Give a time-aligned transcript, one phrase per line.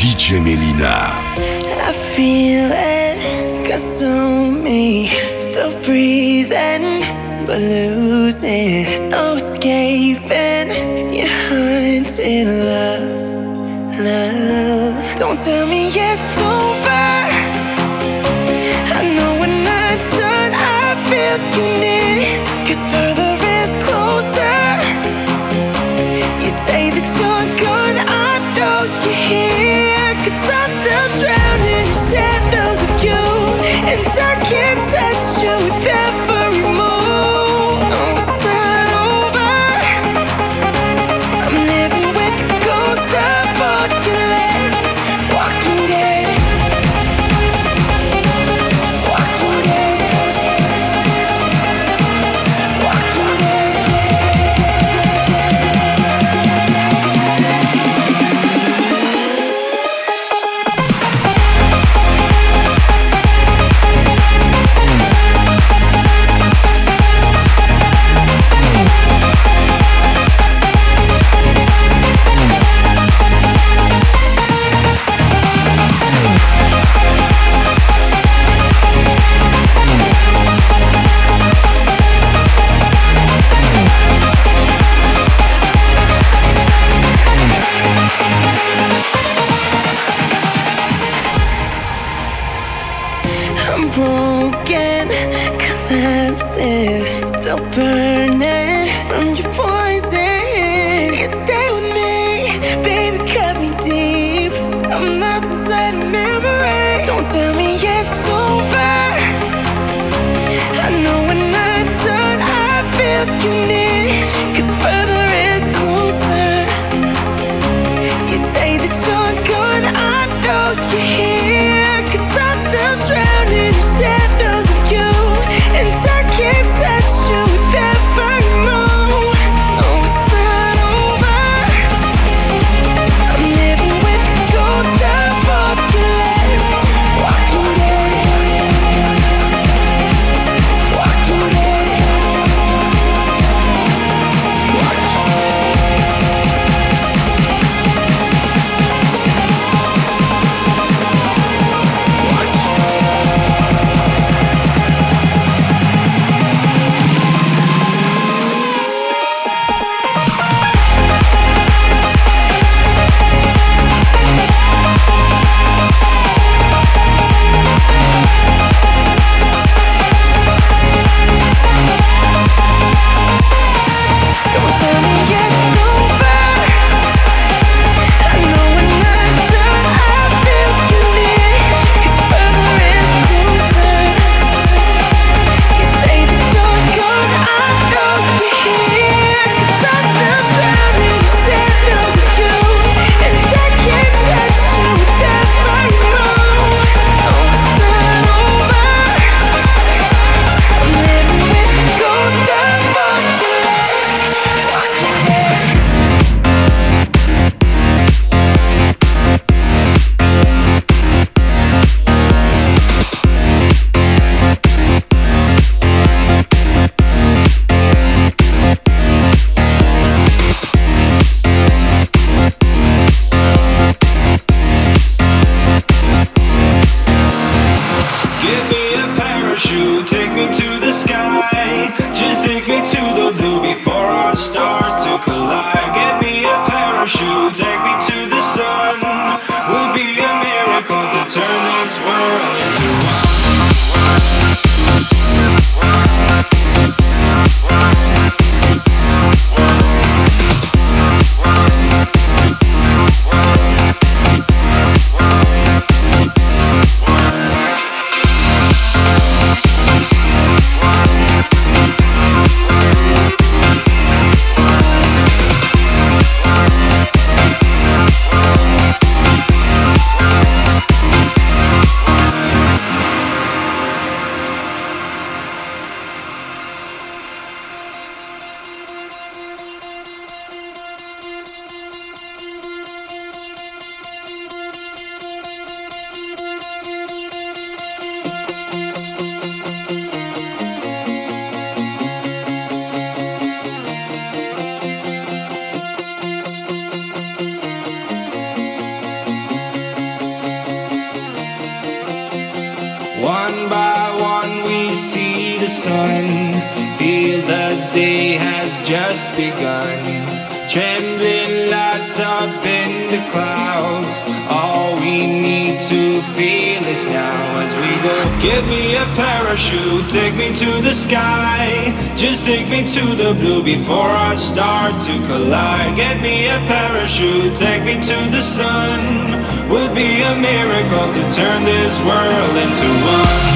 [0.00, 1.12] DJ Melina.
[1.86, 5.08] I feel it consume me.
[5.40, 7.04] Still breathing,
[7.44, 9.10] but losing.
[9.10, 10.68] No escaping.
[11.12, 13.10] You're hunting love,
[14.00, 15.16] love.
[15.18, 16.29] Don't tell me yes.
[237.20, 237.89] you take me
[322.94, 325.94] to the blue before I start to collide.
[325.94, 329.70] Get me a parachute, take me to the sun.
[329.70, 333.49] Would be a miracle to turn this world into one.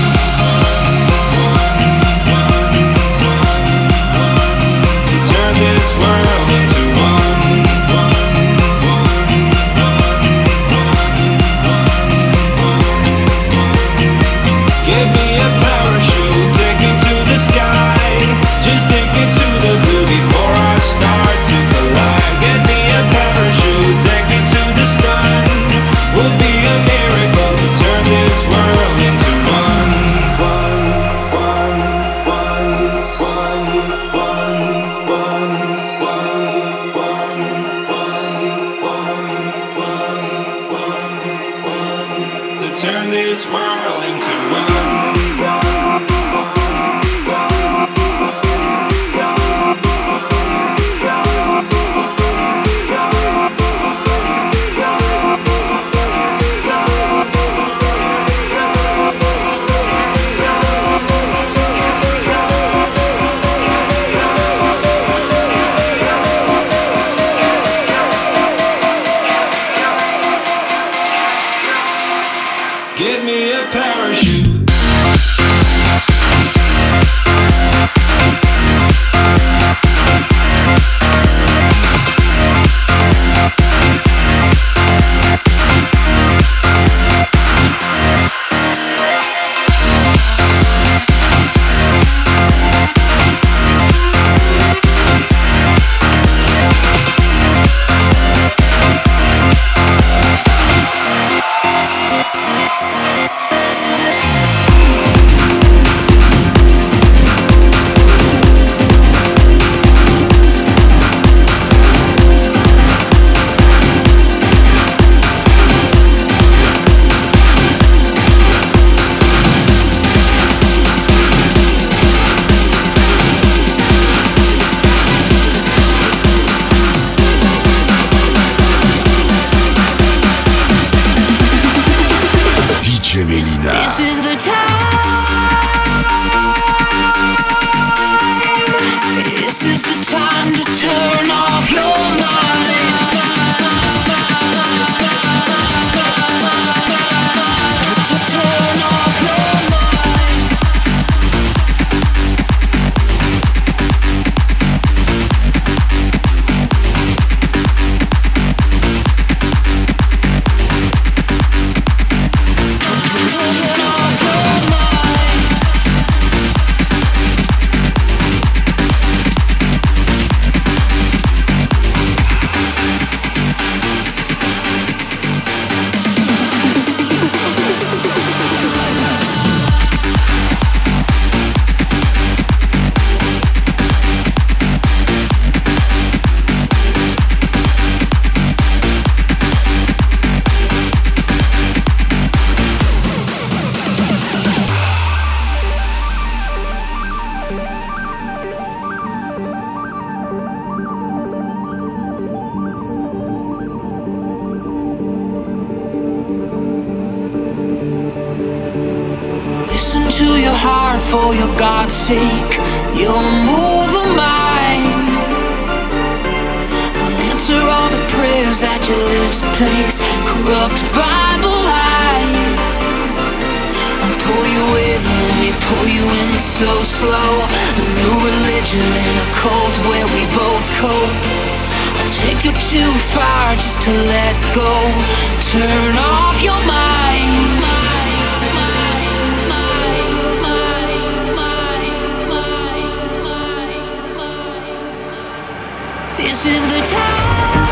[232.99, 234.73] far just to let go.
[235.53, 237.65] Turn off your mind.
[246.17, 247.64] This is the time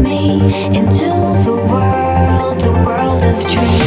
[0.00, 0.40] me
[0.76, 1.08] into
[1.44, 3.85] the world, the world of dreams.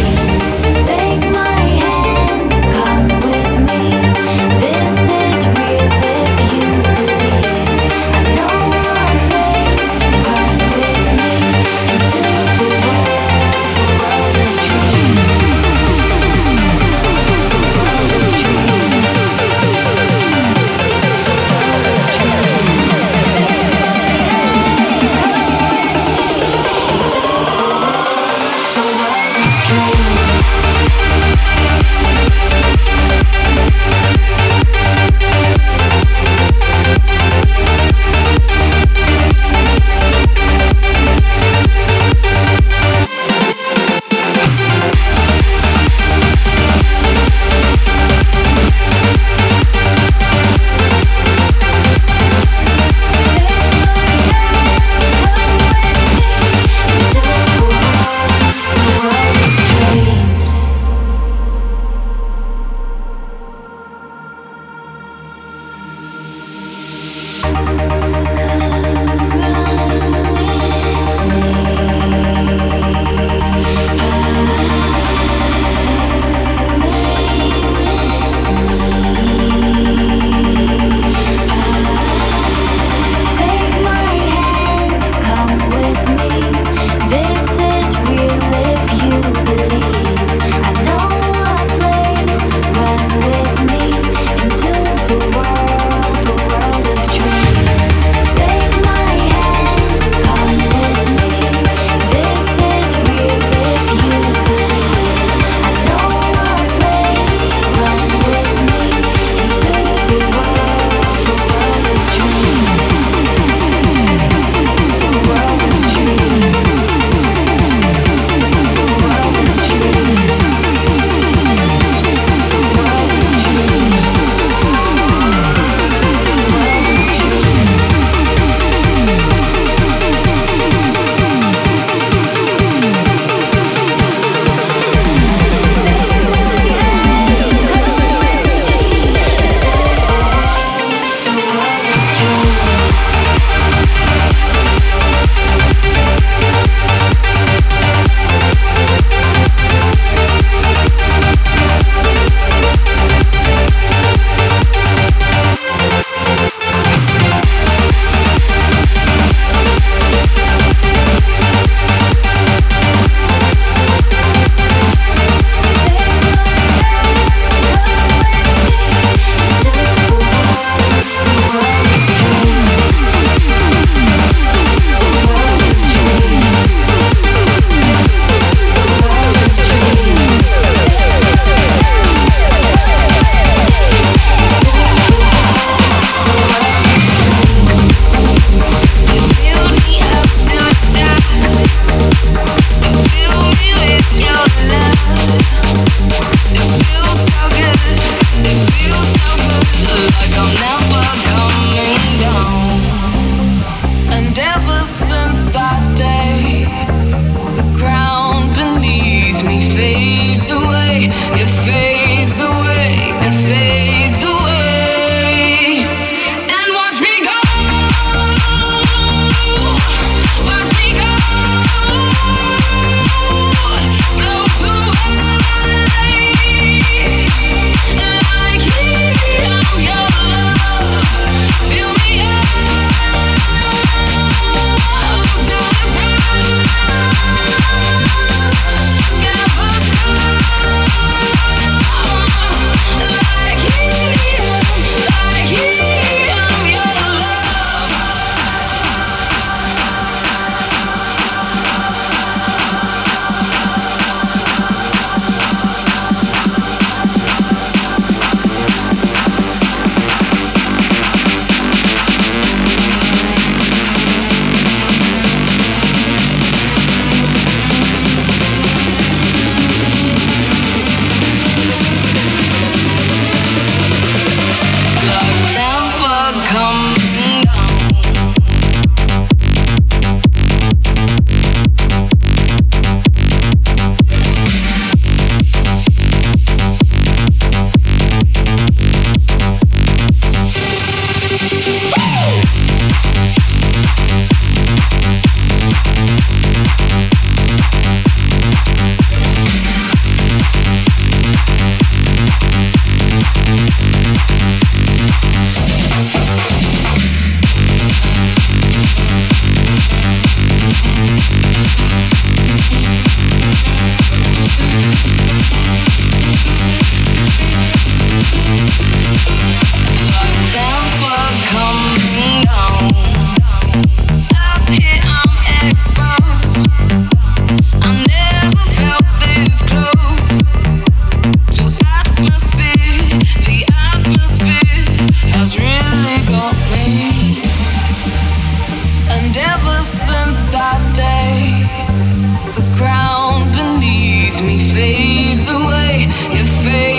[336.27, 337.41] Got me.
[339.15, 341.65] And ever since that day,
[342.55, 346.08] the ground beneath me fades away.
[346.39, 346.98] It fades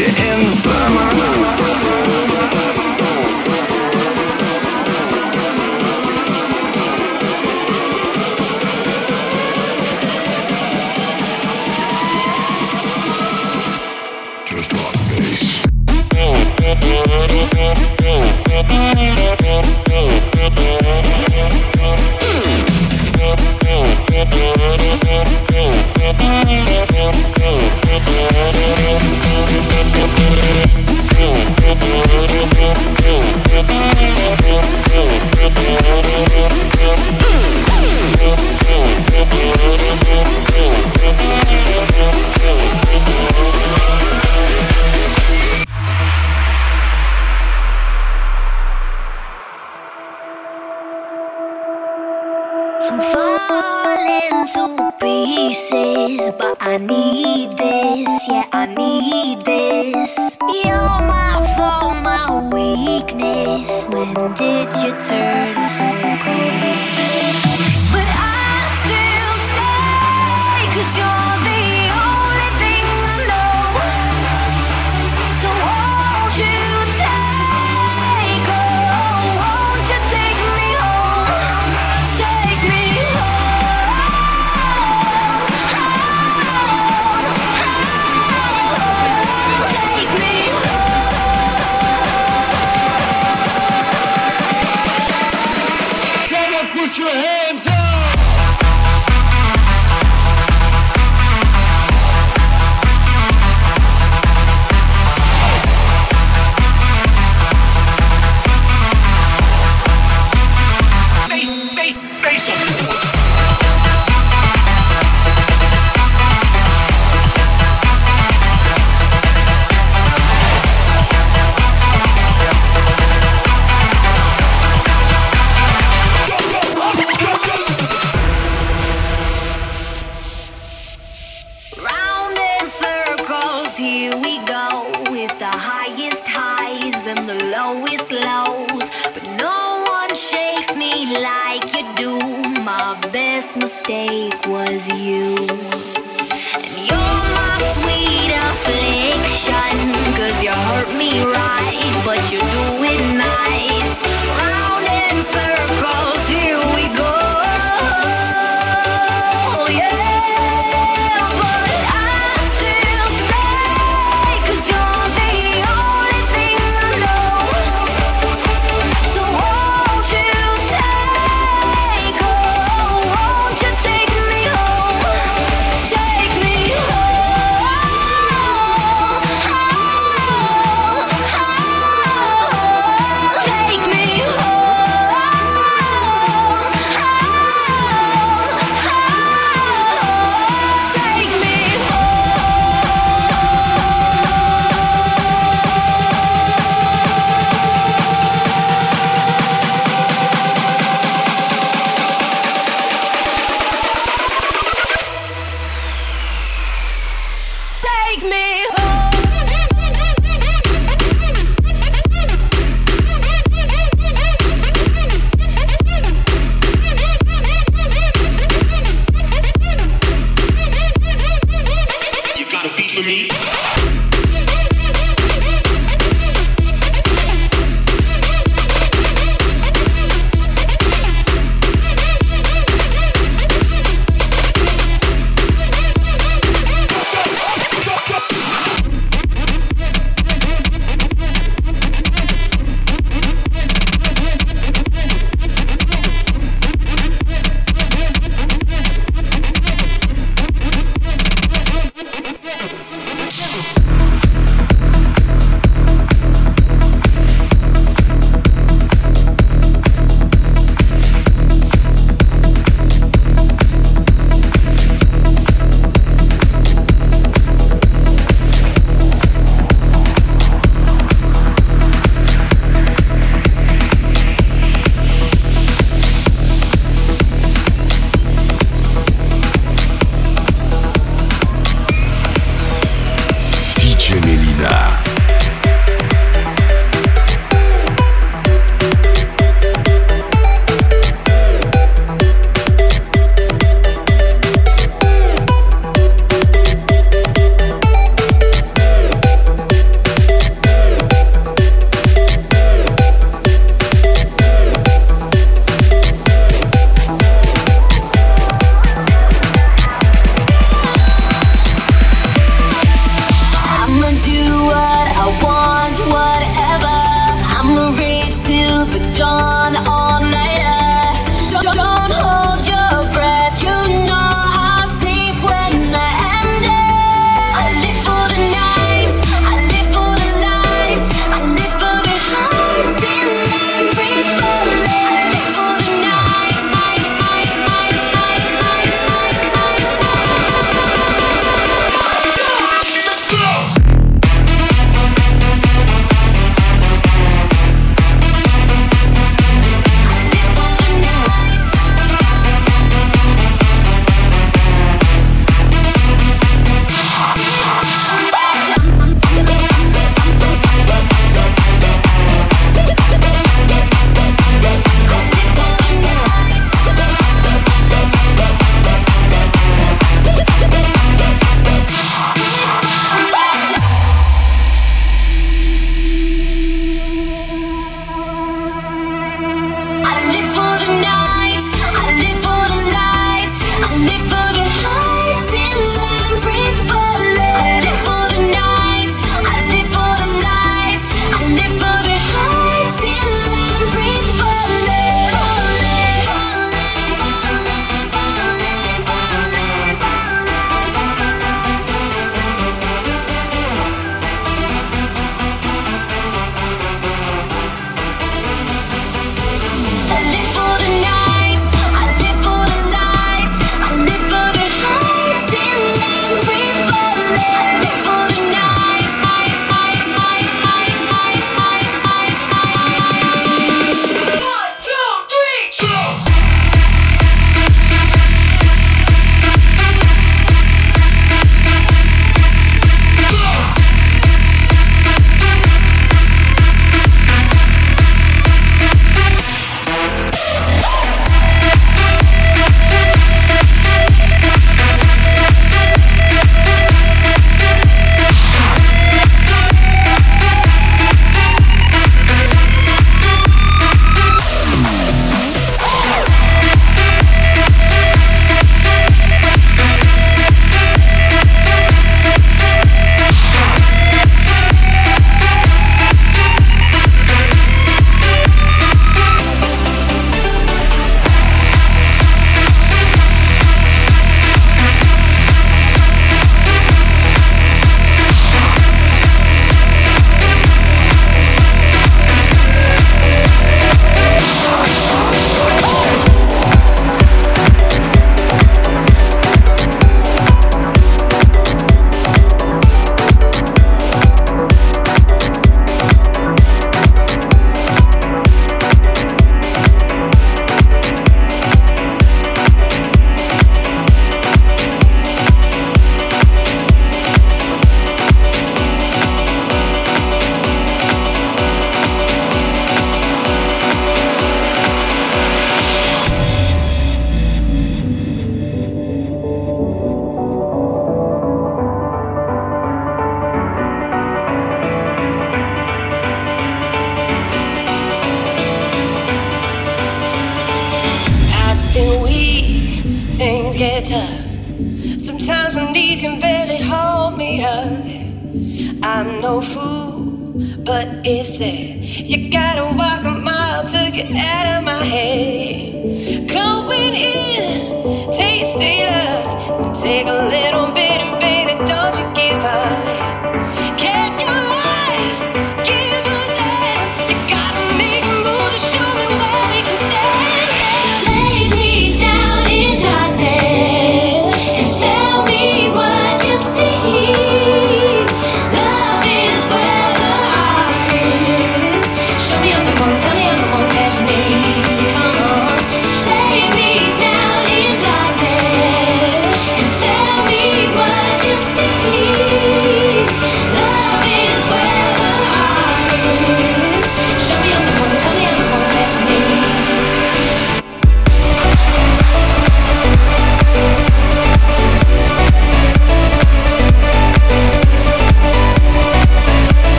[0.00, 2.09] You in summer.